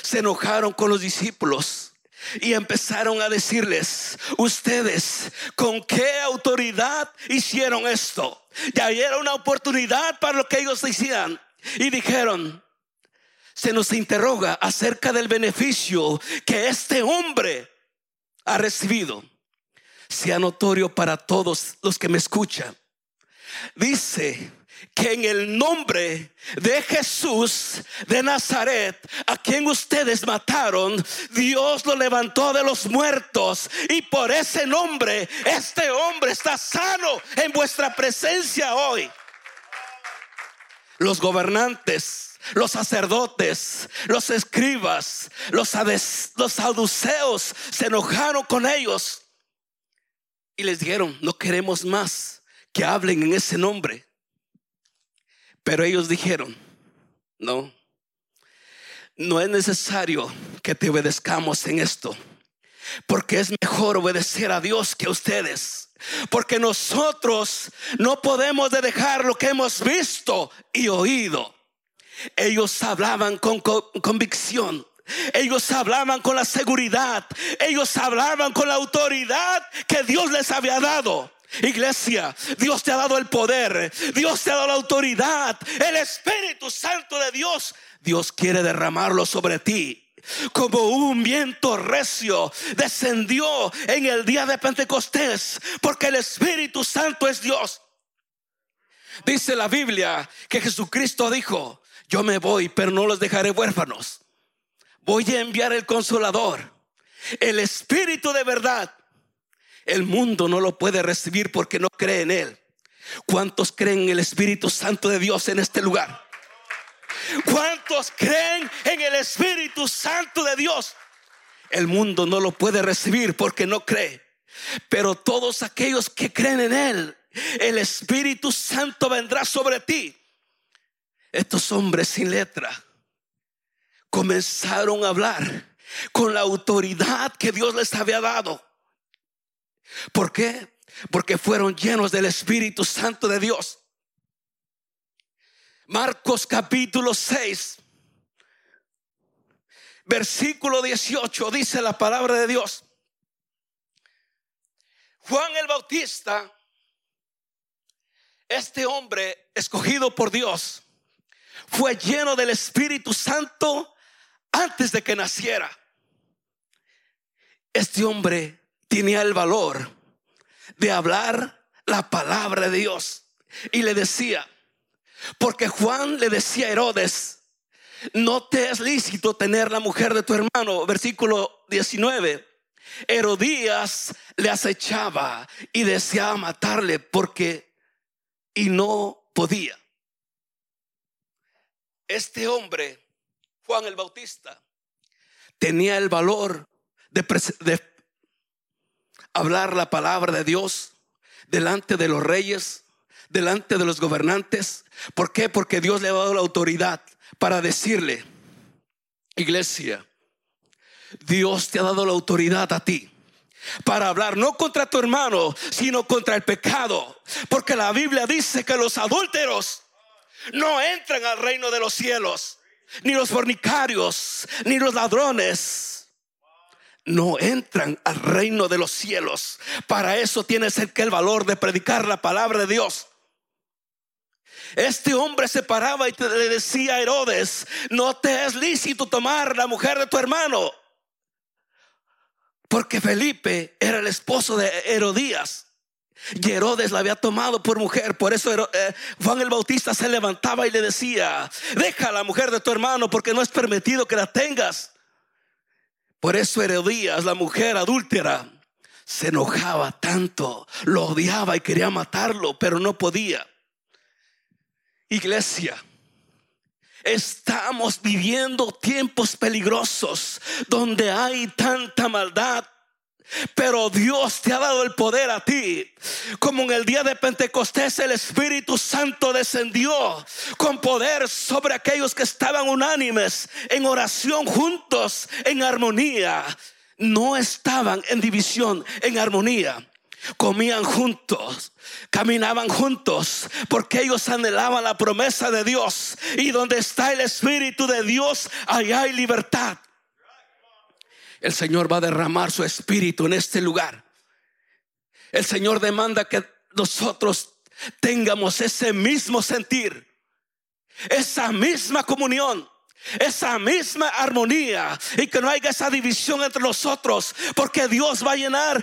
Se 0.00 0.20
enojaron 0.20 0.72
con 0.72 0.88
los 0.88 1.02
discípulos. 1.02 1.92
Y 2.40 2.54
empezaron 2.54 3.20
a 3.20 3.28
decirles, 3.28 4.18
ustedes, 4.38 5.30
¿con 5.56 5.84
qué 5.84 6.20
autoridad 6.20 7.12
hicieron 7.28 7.86
esto? 7.86 8.46
Ya 8.72 8.88
era 8.88 9.18
una 9.18 9.34
oportunidad 9.34 10.18
para 10.20 10.38
lo 10.38 10.48
que 10.48 10.60
ellos 10.60 10.80
decían. 10.80 11.38
Y 11.76 11.90
dijeron, 11.90 12.64
se 13.52 13.74
nos 13.74 13.92
interroga 13.92 14.54
acerca 14.54 15.12
del 15.12 15.28
beneficio 15.28 16.18
que 16.46 16.68
este 16.68 17.02
hombre 17.02 17.70
ha 18.46 18.56
recibido. 18.56 19.22
Sea 20.08 20.38
notorio 20.38 20.94
para 20.94 21.18
todos 21.18 21.74
los 21.82 21.98
que 21.98 22.08
me 22.08 22.16
escuchan. 22.16 22.74
Dice 23.74 24.50
que 24.92 25.12
en 25.12 25.24
el 25.24 25.58
nombre 25.58 26.32
de 26.56 26.82
Jesús 26.82 27.82
de 28.06 28.22
Nazaret, 28.22 28.98
a 29.26 29.36
quien 29.36 29.66
ustedes 29.66 30.26
mataron, 30.26 31.04
Dios 31.30 31.86
lo 31.86 31.96
levantó 31.96 32.52
de 32.52 32.62
los 32.62 32.86
muertos 32.86 33.70
y 33.88 34.02
por 34.02 34.30
ese 34.30 34.66
nombre 34.66 35.28
este 35.46 35.90
hombre 35.90 36.32
está 36.32 36.58
sano 36.58 37.20
en 37.36 37.52
vuestra 37.52 37.94
presencia 37.94 38.74
hoy. 38.74 39.10
Los 40.98 41.20
gobernantes 41.20 42.34
los 42.52 42.72
sacerdotes, 42.72 43.88
los 44.06 44.28
escribas, 44.28 45.30
los, 45.50 45.72
los 46.36 46.52
saduceos 46.52 47.54
se 47.70 47.86
enojaron 47.86 48.44
con 48.44 48.66
ellos 48.66 49.22
y 50.56 50.62
les 50.64 50.78
dijeron, 50.78 51.16
no 51.22 51.36
queremos 51.36 51.84
más 51.84 52.42
que 52.72 52.84
hablen 52.84 53.22
en 53.22 53.32
ese 53.32 53.56
nombre. 53.56 54.06
Pero 55.64 55.82
ellos 55.82 56.08
dijeron, 56.08 56.56
no, 57.38 57.72
no 59.16 59.40
es 59.40 59.48
necesario 59.48 60.32
que 60.62 60.74
te 60.74 60.90
obedezcamos 60.90 61.66
en 61.66 61.78
esto, 61.78 62.16
porque 63.06 63.40
es 63.40 63.50
mejor 63.62 63.96
obedecer 63.96 64.52
a 64.52 64.60
Dios 64.60 64.94
que 64.94 65.06
a 65.06 65.10
ustedes. 65.10 65.88
Porque 66.28 66.58
nosotros 66.58 67.70
no 67.98 68.20
podemos 68.20 68.70
dejar 68.70 69.24
lo 69.24 69.36
que 69.36 69.48
hemos 69.48 69.82
visto 69.82 70.50
y 70.72 70.88
oído. 70.88 71.54
Ellos 72.36 72.82
hablaban 72.82 73.38
con 73.38 73.60
convicción. 73.60 74.86
Ellos 75.32 75.70
hablaban 75.70 76.20
con 76.20 76.36
la 76.36 76.44
seguridad. 76.44 77.26
Ellos 77.60 77.96
hablaban 77.96 78.52
con 78.52 78.68
la 78.68 78.74
autoridad 78.74 79.66
que 79.86 80.02
Dios 80.02 80.30
les 80.30 80.50
había 80.50 80.80
dado. 80.80 81.33
Iglesia, 81.62 82.34
Dios 82.58 82.82
te 82.82 82.92
ha 82.92 82.96
dado 82.96 83.18
el 83.18 83.26
poder, 83.26 83.92
Dios 84.14 84.42
te 84.42 84.50
ha 84.50 84.56
dado 84.56 84.66
la 84.68 84.74
autoridad, 84.74 85.58
el 85.80 85.96
Espíritu 85.96 86.70
Santo 86.70 87.18
de 87.18 87.30
Dios. 87.30 87.74
Dios 88.00 88.32
quiere 88.32 88.62
derramarlo 88.62 89.24
sobre 89.26 89.58
ti. 89.58 90.00
Como 90.52 90.78
un 90.88 91.22
viento 91.22 91.76
recio 91.76 92.52
descendió 92.76 93.72
en 93.88 94.06
el 94.06 94.24
día 94.24 94.46
de 94.46 94.58
Pentecostés, 94.58 95.60
porque 95.80 96.06
el 96.08 96.16
Espíritu 96.16 96.82
Santo 96.82 97.28
es 97.28 97.40
Dios. 97.40 97.82
Dice 99.24 99.54
la 99.54 99.68
Biblia 99.68 100.28
que 100.48 100.60
Jesucristo 100.60 101.30
dijo, 101.30 101.82
yo 102.08 102.22
me 102.22 102.38
voy, 102.38 102.68
pero 102.68 102.90
no 102.90 103.06
los 103.06 103.20
dejaré 103.20 103.50
huérfanos. 103.50 104.20
Voy 105.02 105.24
a 105.34 105.40
enviar 105.40 105.72
el 105.72 105.84
consolador, 105.84 106.72
el 107.40 107.58
Espíritu 107.58 108.32
de 108.32 108.44
verdad 108.44 108.94
el 109.86 110.04
mundo 110.04 110.48
no 110.48 110.60
lo 110.60 110.78
puede 110.78 111.02
recibir 111.02 111.52
porque 111.52 111.78
no 111.78 111.88
cree 111.88 112.22
en 112.22 112.30
Él. 112.30 112.58
¿Cuántos 113.26 113.72
creen 113.72 114.04
en 114.04 114.08
el 114.10 114.18
Espíritu 114.18 114.70
Santo 114.70 115.08
de 115.08 115.18
Dios 115.18 115.48
en 115.48 115.58
este 115.58 115.82
lugar? 115.82 116.24
¿Cuántos 117.44 118.12
creen 118.16 118.70
en 118.84 119.00
el 119.00 119.14
Espíritu 119.16 119.86
Santo 119.88 120.44
de 120.44 120.56
Dios? 120.56 120.94
El 121.70 121.86
mundo 121.86 122.26
no 122.26 122.40
lo 122.40 122.52
puede 122.52 122.82
recibir 122.82 123.36
porque 123.36 123.66
no 123.66 123.84
cree. 123.84 124.22
Pero 124.88 125.14
todos 125.14 125.62
aquellos 125.62 126.08
que 126.08 126.32
creen 126.32 126.60
en 126.60 126.72
Él, 126.72 127.16
el 127.60 127.78
Espíritu 127.78 128.52
Santo 128.52 129.08
vendrá 129.08 129.44
sobre 129.44 129.80
ti. 129.80 130.16
Estos 131.32 131.72
hombres 131.72 132.08
sin 132.08 132.30
letra 132.30 132.70
comenzaron 134.08 135.04
a 135.04 135.08
hablar 135.08 135.76
con 136.12 136.32
la 136.32 136.40
autoridad 136.40 137.32
que 137.36 137.50
Dios 137.50 137.74
les 137.74 137.92
había 137.94 138.20
dado. 138.20 138.63
¿Por 140.12 140.32
qué? 140.32 140.78
Porque 141.10 141.38
fueron 141.38 141.74
llenos 141.76 142.10
del 142.12 142.26
Espíritu 142.26 142.84
Santo 142.84 143.28
de 143.28 143.40
Dios. 143.40 143.80
Marcos 145.86 146.46
capítulo 146.46 147.12
6, 147.12 147.76
versículo 150.06 150.80
18 150.80 151.50
dice 151.50 151.82
la 151.82 151.98
palabra 151.98 152.34
de 152.34 152.46
Dios. 152.46 152.84
Juan 155.18 155.54
el 155.56 155.66
Bautista, 155.66 156.50
este 158.48 158.86
hombre 158.86 159.50
escogido 159.54 160.14
por 160.14 160.30
Dios, 160.30 160.82
fue 161.66 161.96
lleno 161.96 162.34
del 162.36 162.50
Espíritu 162.50 163.12
Santo 163.12 163.94
antes 164.52 164.92
de 164.92 165.02
que 165.02 165.16
naciera. 165.16 165.70
Este 167.72 168.04
hombre 168.04 168.63
tenía 168.94 169.22
el 169.22 169.34
valor 169.34 169.90
de 170.76 170.92
hablar 170.92 171.66
la 171.84 172.10
palabra 172.10 172.68
de 172.68 172.78
Dios 172.78 173.24
y 173.72 173.82
le 173.82 173.92
decía, 173.92 174.48
porque 175.38 175.66
Juan 175.66 176.20
le 176.20 176.28
decía 176.28 176.68
a 176.68 176.70
Herodes, 176.70 177.40
no 178.12 178.46
te 178.46 178.70
es 178.70 178.78
lícito 178.78 179.34
tener 179.34 179.72
la 179.72 179.80
mujer 179.80 180.14
de 180.14 180.22
tu 180.22 180.34
hermano, 180.34 180.86
versículo 180.86 181.64
19. 181.70 182.46
Herodías 183.08 184.14
le 184.36 184.48
acechaba 184.48 185.48
y 185.72 185.82
deseaba 185.82 186.36
matarle 186.36 187.00
porque 187.00 187.74
y 188.54 188.68
no 188.68 189.28
podía. 189.34 189.76
Este 192.06 192.46
hombre, 192.46 193.04
Juan 193.66 193.86
el 193.86 193.96
Bautista, 193.96 194.62
tenía 195.58 195.98
el 195.98 196.08
valor 196.08 196.68
de, 197.10 197.24
hablar 199.34 199.74
la 199.74 199.90
palabra 199.90 200.32
de 200.32 200.44
Dios 200.44 200.92
delante 201.48 201.96
de 201.96 202.08
los 202.08 202.22
reyes, 202.22 202.84
delante 203.28 203.76
de 203.76 203.84
los 203.84 204.00
gobernantes. 204.00 204.84
¿Por 205.14 205.32
qué? 205.32 205.48
Porque 205.48 205.80
Dios 205.80 206.00
le 206.00 206.08
ha 206.08 206.12
dado 206.12 206.32
la 206.32 206.40
autoridad 206.40 207.02
para 207.38 207.60
decirle, 207.60 208.24
iglesia, 209.36 210.06
Dios 211.26 211.68
te 211.68 211.80
ha 211.80 211.82
dado 211.82 212.06
la 212.06 212.12
autoridad 212.12 212.72
a 212.72 212.80
ti 212.80 213.10
para 213.82 214.08
hablar 214.08 214.36
no 214.36 214.54
contra 214.54 214.86
tu 214.86 214.98
hermano, 214.98 215.54
sino 215.70 216.06
contra 216.06 216.36
el 216.36 216.42
pecado. 216.42 217.20
Porque 217.48 217.76
la 217.76 217.92
Biblia 217.92 218.26
dice 218.26 218.64
que 218.64 218.76
los 218.76 218.98
adúlteros 218.98 219.82
no 220.52 220.80
entran 220.80 221.24
al 221.24 221.38
reino 221.38 221.70
de 221.70 221.80
los 221.80 221.94
cielos, 221.94 222.58
ni 223.02 223.14
los 223.14 223.30
fornicarios, 223.30 224.46
ni 224.64 224.78
los 224.78 224.94
ladrones 224.94 225.83
no 227.04 227.38
entran 227.38 227.98
al 228.04 228.16
reino 228.16 228.68
de 228.68 228.78
los 228.78 228.90
cielos. 228.90 229.58
Para 229.86 230.16
eso 230.16 230.44
tienes 230.44 230.78
el 230.78 230.92
que 230.92 231.02
el 231.02 231.10
valor 231.10 231.44
de 231.44 231.56
predicar 231.56 232.06
la 232.06 232.22
palabra 232.22 232.60
de 232.60 232.66
Dios. 232.66 233.08
Este 234.76 235.14
hombre 235.14 235.46
se 235.48 235.62
paraba 235.62 236.08
y 236.08 236.14
le 236.18 236.48
decía 236.48 236.96
a 236.96 237.00
Herodes, 237.00 237.66
no 237.90 238.16
te 238.16 238.44
es 238.44 238.54
lícito 238.54 239.06
tomar 239.06 239.56
la 239.56 239.66
mujer 239.66 239.98
de 239.98 240.06
tu 240.06 240.18
hermano. 240.18 240.72
Porque 242.68 243.00
Felipe 243.00 243.76
era 243.78 243.98
el 243.98 244.06
esposo 244.06 244.56
de 244.56 244.68
Herodías. 244.86 245.66
Y 246.32 246.50
Herodes 246.50 246.90
la 246.90 247.00
había 247.00 247.16
tomado 247.16 247.62
por 247.62 247.78
mujer. 247.78 248.16
Por 248.16 248.32
eso 248.32 248.68
eh, 248.72 248.94
Juan 249.22 249.40
el 249.40 249.50
Bautista 249.50 249.92
se 249.94 250.08
levantaba 250.08 250.66
y 250.66 250.70
le 250.70 250.80
decía, 250.80 251.50
deja 251.76 252.10
la 252.10 252.24
mujer 252.24 252.50
de 252.50 252.60
tu 252.60 252.72
hermano 252.72 253.10
porque 253.10 253.34
no 253.34 253.42
es 253.42 253.48
permitido 253.48 254.06
que 254.06 254.16
la 254.16 254.26
tengas. 254.26 254.93
Por 256.24 256.36
eso 256.36 256.62
Herodías, 256.62 257.22
la 257.26 257.34
mujer 257.34 257.76
adúltera, 257.76 258.50
se 259.04 259.28
enojaba 259.28 259.92
tanto, 259.92 260.66
lo 260.84 261.08
odiaba 261.08 261.54
y 261.54 261.60
quería 261.60 261.90
matarlo, 261.90 262.58
pero 262.58 262.80
no 262.80 262.96
podía. 262.96 263.46
Iglesia, 265.10 265.76
estamos 267.02 268.00
viviendo 268.00 268.72
tiempos 268.72 269.36
peligrosos 269.36 270.40
donde 270.68 271.10
hay 271.10 271.46
tanta 271.48 272.08
maldad, 272.08 272.64
pero 273.54 273.90
Dios 273.90 274.40
te 274.42 274.52
ha 274.52 274.58
dado 274.58 274.82
el 274.82 274.94
poder 274.94 275.30
a 275.30 275.40
ti. 275.40 275.90
Como 276.38 276.62
en 276.62 276.72
el 276.72 276.84
día 276.84 277.02
de 277.02 277.16
Pentecostés 277.16 277.98
el 277.98 278.12
Espíritu 278.12 278.78
Santo 278.78 279.32
descendió 279.32 279.92
con 280.56 280.80
poder 280.80 281.28
sobre 281.28 281.74
aquellos 281.74 282.14
que 282.14 282.22
estaban 282.22 282.68
unánimes 282.68 283.48
en 283.70 283.86
oración 283.86 284.46
juntos, 284.46 285.28
en 285.44 285.62
armonía. 285.62 286.44
No 286.98 287.36
estaban 287.36 288.02
en 288.08 288.20
división, 288.20 288.84
en 289.00 289.18
armonía. 289.18 289.88
Comían 290.38 290.84
juntos, 290.84 291.72
caminaban 292.08 292.68
juntos, 292.68 293.50
porque 293.68 294.00
ellos 294.00 294.26
anhelaban 294.30 294.84
la 294.84 294.96
promesa 294.96 295.50
de 295.50 295.64
Dios. 295.64 296.16
Y 296.38 296.50
donde 296.50 296.78
está 296.78 297.12
el 297.12 297.20
Espíritu 297.20 297.86
de 297.86 298.02
Dios, 298.04 298.48
allá 298.66 299.02
hay 299.02 299.12
libertad 299.12 299.78
el 301.44 301.52
Señor 301.52 301.92
va 301.92 301.98
a 301.98 302.00
derramar 302.00 302.50
su 302.50 302.64
espíritu 302.64 303.26
en 303.26 303.34
este 303.34 303.60
lugar. 303.60 304.02
El 305.30 305.44
Señor 305.44 305.78
demanda 305.78 306.24
que 306.24 306.42
nosotros 306.74 307.50
tengamos 308.00 308.62
ese 308.62 308.94
mismo 308.94 309.42
sentir, 309.42 310.08
esa 311.10 311.52
misma 311.52 312.02
comunión, 312.02 312.66
esa 313.20 313.58
misma 313.58 314.08
armonía 314.08 314.98
y 315.18 315.26
que 315.26 315.42
no 315.42 315.50
haya 315.50 315.68
esa 315.68 315.90
división 315.90 316.42
entre 316.42 316.62
nosotros, 316.62 317.34
porque 317.54 317.88
Dios 317.88 318.26
va 318.26 318.32
a 318.32 318.36
llenar 318.36 318.82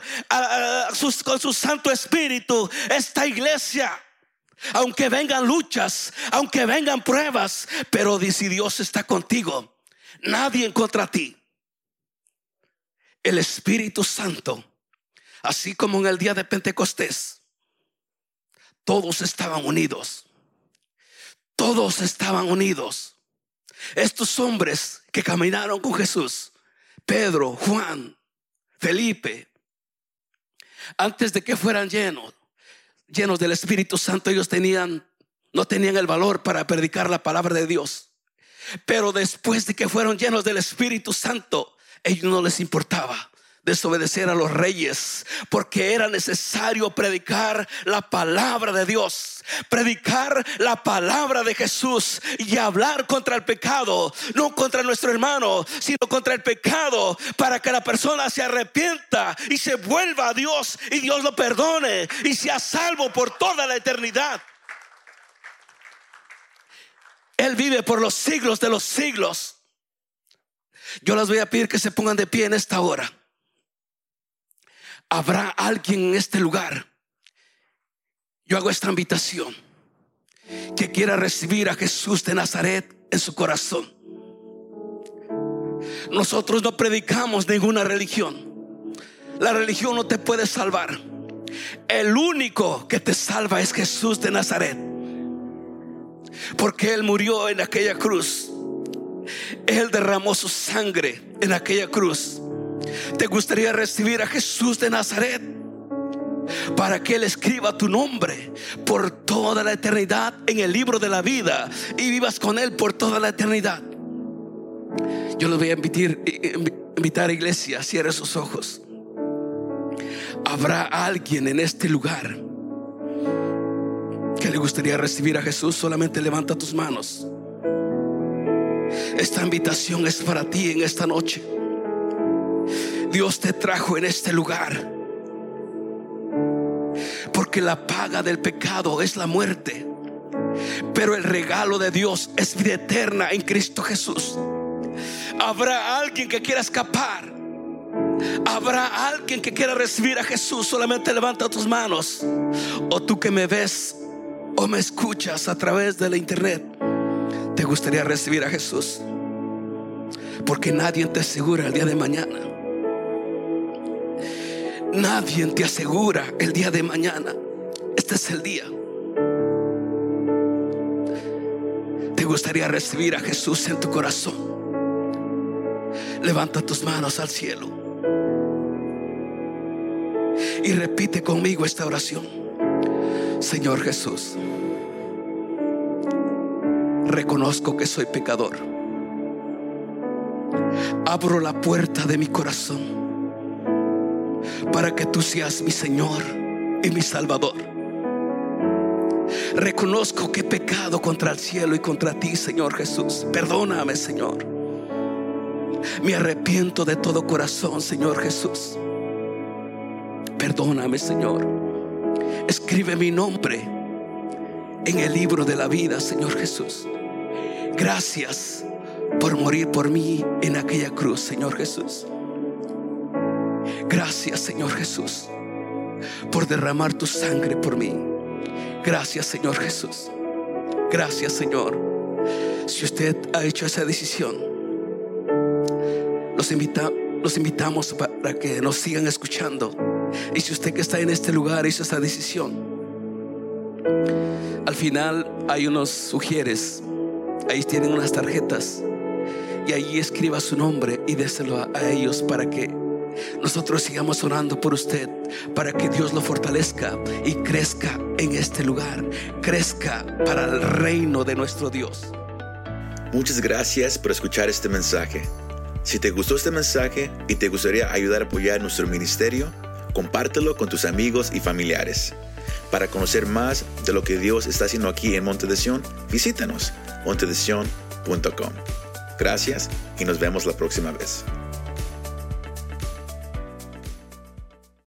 con 1.26 1.40
su 1.40 1.54
Santo 1.54 1.90
Espíritu 1.90 2.70
esta 2.92 3.26
iglesia. 3.26 3.92
Aunque 4.74 5.10
vengan 5.10 5.48
luchas, 5.48 6.14
aunque 6.32 6.68
vengan 6.68 7.04
pruebas, 7.04 7.68
pero 7.90 8.20
si 8.20 8.50
Dios 8.50 8.80
está 8.80 9.04
contigo, 9.04 9.82
nadie 10.22 10.72
contra 10.72 11.08
ti 11.08 11.41
el 13.24 13.38
Espíritu 13.38 14.04
Santo, 14.04 14.64
así 15.44 15.76
como 15.76 16.00
en 16.00 16.08
el 16.08 16.18
día 16.18 16.34
de 16.34 16.44
Pentecostés, 16.44 17.42
todos 18.84 19.22
estaban 19.22 19.66
unidos. 19.66 20.26
Todos 21.56 22.02
estaban 22.02 22.50
unidos. 22.50 23.16
Estos 23.96 24.40
hombres 24.40 25.04
que 25.12 25.24
caminaron 25.24 25.80
con 25.80 25.94
Jesús, 25.94 26.52
Pedro, 27.06 27.56
Juan, 27.56 28.18
Felipe, 28.80 29.48
antes 30.98 31.34
de 31.34 31.44
que 31.44 31.56
fueran 31.56 31.90
llenos, 31.90 32.34
llenos 33.08 33.40
del 33.40 33.52
Espíritu 33.52 33.98
Santo, 33.98 34.30
ellos 34.30 34.50
tenían, 34.50 35.08
no 35.54 35.66
tenían 35.66 35.98
el 35.98 36.08
valor 36.08 36.44
para 36.44 36.66
predicar 36.66 37.10
la 37.10 37.22
palabra 37.24 37.54
de 37.54 37.68
Dios. 37.68 38.10
Pero 38.86 39.12
después 39.12 39.66
de 39.66 39.76
que 39.76 39.90
fueron 39.90 40.18
llenos 40.18 40.44
del 40.44 40.58
Espíritu 40.58 41.14
Santo, 41.14 41.76
ellos 42.04 42.26
no 42.26 42.42
les 42.42 42.60
importaba 42.60 43.32
desobedecer 43.64 44.28
a 44.30 44.36
los 44.36 44.52
reyes, 44.52 45.26
porque 45.50 45.94
era 45.94 46.08
necesario 46.08 46.90
predicar 46.92 47.68
la 47.86 48.02
palabra 48.02 48.72
de 48.72 48.86
Dios, 48.86 49.44
predicar 49.70 50.44
la 50.58 50.82
palabra 50.84 51.44
de 51.44 51.54
Jesús 51.54 52.22
y 52.40 52.58
hablar 52.58 53.06
contra 53.06 53.36
el 53.36 53.44
pecado, 53.44 54.14
no 54.34 54.56
contra 54.56 54.82
nuestro 54.82 55.12
hermano, 55.12 55.66
sino 55.80 56.00
contra 56.10 56.34
el 56.34 56.42
pecado, 56.42 57.18
para 57.38 57.60
que 57.60 57.72
la 57.72 57.84
persona 57.84 58.30
se 58.30 58.42
arrepienta 58.42 59.36
y 59.50 59.58
se 59.58 59.76
vuelva 59.76 60.30
a 60.30 60.34
Dios 60.34 60.80
y 60.90 61.00
Dios 61.00 61.24
lo 61.24 61.36
perdone 61.36 62.08
y 62.24 62.34
sea 62.34 62.60
salvo 62.60 63.14
por 63.14 63.38
toda 63.38 63.68
la 63.68 63.76
eternidad. 63.76 64.42
Él 67.38 67.56
vive 67.56 67.84
por 67.84 68.02
los 68.02 68.14
siglos 68.14 68.60
de 68.60 68.70
los 68.70 68.84
siglos. 68.84 69.61
Yo 71.02 71.16
les 71.16 71.28
voy 71.28 71.40
a 71.40 71.50
pedir 71.50 71.68
que 71.68 71.80
se 71.80 71.92
pongan 71.92 72.18
de 72.18 72.28
pie 72.28 72.46
en 72.46 72.54
esta 72.54 72.82
hora. 72.82 73.12
Habrá 75.10 75.50
alguien 75.50 76.10
en 76.10 76.16
este 76.16 76.40
lugar. 76.40 76.88
Yo 78.46 78.58
hago 78.58 78.70
esta 78.70 78.90
invitación. 78.90 79.56
Que 80.76 80.92
quiera 80.92 81.16
recibir 81.16 81.70
a 81.70 81.76
Jesús 81.76 82.24
de 82.26 82.36
Nazaret 82.36 82.94
en 83.10 83.20
su 83.20 83.34
corazón. 83.34 83.94
Nosotros 86.12 86.62
no 86.62 86.76
predicamos 86.76 87.48
ninguna 87.48 87.84
religión. 87.84 88.96
La 89.40 89.54
religión 89.54 89.96
no 89.96 90.06
te 90.06 90.18
puede 90.18 90.46
salvar. 90.46 91.00
El 91.88 92.16
único 92.18 92.88
que 92.88 93.00
te 93.00 93.14
salva 93.14 93.62
es 93.62 93.74
Jesús 93.74 94.20
de 94.20 94.32
Nazaret. 94.32 94.78
Porque 96.58 96.94
Él 96.94 97.04
murió 97.04 97.50
en 97.50 97.62
aquella 97.62 97.96
cruz 97.96 98.51
él 99.68 99.92
derramó 99.92 100.36
su 100.36 100.50
sangre 100.50 101.22
en 101.42 101.54
aquella 101.54 101.88
cruz. 101.88 102.42
¿Te 103.18 103.28
gustaría 103.28 103.72
recibir 103.72 104.22
a 104.22 104.28
Jesús 104.28 104.80
de 104.80 104.90
Nazaret? 104.90 105.42
Para 106.76 107.02
que 107.02 107.16
Él 107.16 107.24
escriba 107.24 107.78
tu 107.78 107.88
nombre 107.88 108.52
por 108.86 109.12
toda 109.12 109.64
la 109.64 109.74
eternidad 109.74 110.34
en 110.48 110.60
el 110.60 110.74
libro 110.74 111.00
de 111.00 111.08
la 111.08 111.22
vida 111.22 111.70
y 111.98 112.10
vivas 112.10 112.40
con 112.40 112.60
Él 112.60 112.74
por 112.74 112.94
toda 112.94 113.20
la 113.20 113.30
eternidad. 113.30 113.82
Yo 115.38 115.48
les 115.48 115.58
voy 115.58 115.70
a 115.70 115.74
invitar, 115.74 116.18
invitar 116.98 117.30
a 117.30 117.34
iglesia, 117.34 117.84
cierre 117.84 118.12
sus 118.12 118.36
ojos. 118.36 118.82
Habrá 120.46 120.84
alguien 120.84 121.48
en 121.48 121.60
este 121.60 121.88
lugar 121.88 122.38
que 124.40 124.50
le 124.50 124.58
gustaría 124.58 124.98
recibir 124.98 125.38
a 125.38 125.42
Jesús, 125.42 125.76
solamente 125.76 126.22
levanta 126.22 126.56
tus 126.56 126.74
manos. 126.74 127.28
Esta 129.22 129.44
invitación 129.44 130.08
es 130.08 130.16
para 130.16 130.44
ti 130.44 130.72
en 130.72 130.82
esta 130.82 131.06
noche. 131.06 131.44
Dios 133.12 133.40
te 133.40 133.54
trajo 133.54 133.96
en 133.96 134.06
este 134.06 134.34
lugar. 134.34 134.92
Porque 137.32 137.62
la 137.62 137.86
paga 137.86 138.24
del 138.24 138.40
pecado 138.40 139.00
es 139.00 139.18
la 139.18 139.28
muerte. 139.28 139.86
Pero 140.96 141.14
el 141.14 141.24
regalo 141.24 141.78
de 141.78 141.92
Dios 141.92 142.32
es 142.36 142.56
vida 142.56 142.74
eterna 142.74 143.30
en 143.30 143.42
Cristo 143.42 143.84
Jesús. 143.84 144.40
Habrá 145.40 146.00
alguien 146.00 146.28
que 146.28 146.42
quiera 146.42 146.62
escapar. 146.62 147.32
Habrá 148.44 149.08
alguien 149.08 149.40
que 149.40 149.54
quiera 149.54 149.76
recibir 149.76 150.18
a 150.18 150.24
Jesús. 150.24 150.66
Solamente 150.66 151.14
levanta 151.14 151.48
tus 151.48 151.68
manos. 151.68 152.26
O 152.90 153.00
tú 153.00 153.20
que 153.20 153.30
me 153.30 153.46
ves 153.46 153.96
o 154.58 154.68
me 154.68 154.80
escuchas 154.80 155.48
a 155.48 155.56
través 155.56 156.00
de 156.00 156.10
la 156.10 156.18
internet. 156.18 156.91
¿Te 157.56 157.64
gustaría 157.64 158.04
recibir 158.04 158.44
a 158.44 158.50
Jesús? 158.50 159.02
Porque 160.46 160.72
nadie 160.72 161.06
te 161.06 161.20
asegura 161.20 161.68
el 161.68 161.74
día 161.74 161.86
de 161.86 161.96
mañana. 161.96 162.40
Nadie 164.94 165.48
te 165.48 165.64
asegura 165.64 166.26
el 166.40 166.52
día 166.54 166.72
de 166.72 166.84
mañana. 166.84 167.34
Este 167.96 168.16
es 168.16 168.30
el 168.32 168.44
día. 168.44 168.66
¿Te 172.16 172.26
gustaría 172.26 172.68
recibir 172.68 173.16
a 173.16 173.20
Jesús 173.20 173.68
en 173.70 173.80
tu 173.80 173.90
corazón? 173.90 174.36
Levanta 176.24 176.62
tus 176.62 176.84
manos 176.84 177.20
al 177.20 177.30
cielo 177.30 177.68
y 180.64 180.74
repite 180.74 181.24
conmigo 181.24 181.66
esta 181.66 181.86
oración. 181.86 182.28
Señor 183.40 183.82
Jesús, 183.82 184.36
reconozco 187.12 187.78
que 187.78 187.86
soy 187.86 188.06
pecador. 188.06 188.58
Abro 191.06 191.40
la 191.40 191.60
puerta 191.60 192.06
de 192.06 192.18
mi 192.18 192.28
corazón 192.28 193.02
para 194.72 194.96
que 194.96 195.06
tú 195.06 195.22
seas 195.22 195.62
mi 195.62 195.72
Señor 195.72 196.22
y 196.84 196.90
mi 196.90 197.02
Salvador. 197.02 197.56
Reconozco 199.56 200.32
que 200.32 200.42
he 200.42 200.44
pecado 200.44 201.02
contra 201.02 201.32
el 201.32 201.40
cielo 201.40 201.76
y 201.76 201.80
contra 201.80 202.14
ti, 202.14 202.36
Señor 202.36 202.74
Jesús. 202.74 203.26
Perdóname, 203.32 203.96
Señor. 203.96 204.46
Me 206.04 206.16
arrepiento 206.16 206.86
de 206.86 206.96
todo 206.96 207.26
corazón, 207.26 207.82
Señor 207.82 208.20
Jesús. 208.22 208.78
Perdóname, 210.38 210.98
Señor. 210.98 211.46
Escribe 212.48 212.96
mi 212.96 213.12
nombre 213.12 213.62
en 214.86 215.00
el 215.00 215.14
libro 215.14 215.46
de 215.46 215.56
la 215.56 215.68
vida, 215.68 216.00
Señor 216.00 216.38
Jesús. 216.38 216.88
Gracias 217.78 218.64
por 219.20 219.36
morir 219.38 219.68
por 219.70 219.90
mí 219.90 220.24
en 220.42 220.56
aquella 220.56 220.90
cruz, 220.90 221.20
Señor 221.22 221.56
Jesús. 221.56 222.06
Gracias, 223.90 224.40
Señor 224.40 224.72
Jesús, 224.72 225.28
por 226.32 226.48
derramar 226.48 226.94
tu 226.94 227.06
sangre 227.06 227.56
por 227.56 227.76
mí. 227.76 227.94
Gracias, 228.84 229.26
Señor 229.28 229.58
Jesús. 229.58 230.10
Gracias, 230.92 231.34
Señor. 231.34 231.78
Si 232.68 232.86
usted 232.86 233.16
ha 233.34 233.44
hecho 233.44 233.66
esa 233.66 233.86
decisión, 233.86 234.36
los, 236.36 236.52
invita, 236.52 236.90
los 237.22 237.38
invitamos 237.38 237.94
para 237.94 238.34
que 238.34 238.62
nos 238.62 238.78
sigan 238.78 239.08
escuchando. 239.08 239.76
Y 240.34 240.42
si 240.42 240.54
usted 240.54 240.74
que 240.74 240.82
está 240.82 241.00
en 241.00 241.10
este 241.10 241.32
lugar 241.32 241.66
hizo 241.66 241.84
esa 241.84 242.00
decisión, 242.00 242.54
al 244.66 244.76
final 244.76 245.30
hay 245.48 245.68
unos 245.68 245.90
sugieres, 245.90 246.82
ahí 247.50 247.64
tienen 247.64 247.94
unas 247.94 248.12
tarjetas 248.12 248.82
y 249.68 249.74
ahí 249.74 250.00
escriba 250.00 250.40
su 250.40 250.56
nombre 250.58 251.00
y 251.08 251.16
déselo 251.16 251.68
a, 251.74 251.90
ellos 251.90 252.24
para 252.24 252.50
que 252.50 252.68
nosotros 253.42 253.84
sigamos 253.84 254.24
orando 254.24 254.60
por 254.60 254.74
usted 254.74 255.10
para 255.54 255.72
que 255.72 255.90
Dios 255.90 256.14
lo 256.14 256.22
fortalezca 256.22 256.98
y 257.26 257.36
crezca 257.36 258.00
en 258.18 258.34
este 258.34 258.64
lugar, 258.64 259.04
crezca 259.42 260.06
para 260.26 260.46
el 260.46 260.62
reino 260.62 261.24
de 261.24 261.36
nuestro 261.36 261.70
Dios. 261.70 262.12
Muchas 263.14 263.42
gracias 263.42 263.98
por 263.98 264.12
escuchar 264.12 264.50
este 264.50 264.70
mensaje. 264.70 265.24
Si 265.84 266.00
te 266.00 266.12
gustó 266.12 266.36
este 266.36 266.52
mensaje 266.52 267.12
y 267.28 267.36
te 267.36 267.50
gustaría 267.50 267.92
ayudar 267.92 268.22
a 268.22 268.26
apoyar 268.26 268.62
nuestro 268.62 268.88
ministerio, 268.88 269.52
compártelo 269.94 270.56
con 270.56 270.70
tus 270.70 270.86
amigos 270.86 271.32
y 271.34 271.40
familiares. 271.40 272.14
Para 272.70 272.88
conocer 272.88 273.26
más 273.26 273.66
de 273.86 273.92
lo 273.92 274.04
que 274.04 274.18
Dios 274.18 274.48
está 274.48 274.66
haciendo 274.66 274.88
aquí 274.88 275.16
en 275.16 275.26
Monte 275.26 275.48
de 275.48 275.58
Sion, 275.58 275.84
visítanos 276.10 276.72
montedesion.com. 277.06 278.54
Gracias 279.20 279.70
y 280.00 280.06
nos 280.06 280.20
vemos 280.20 280.46
la 280.46 280.54
próxima 280.54 280.92
vez. 280.92 281.24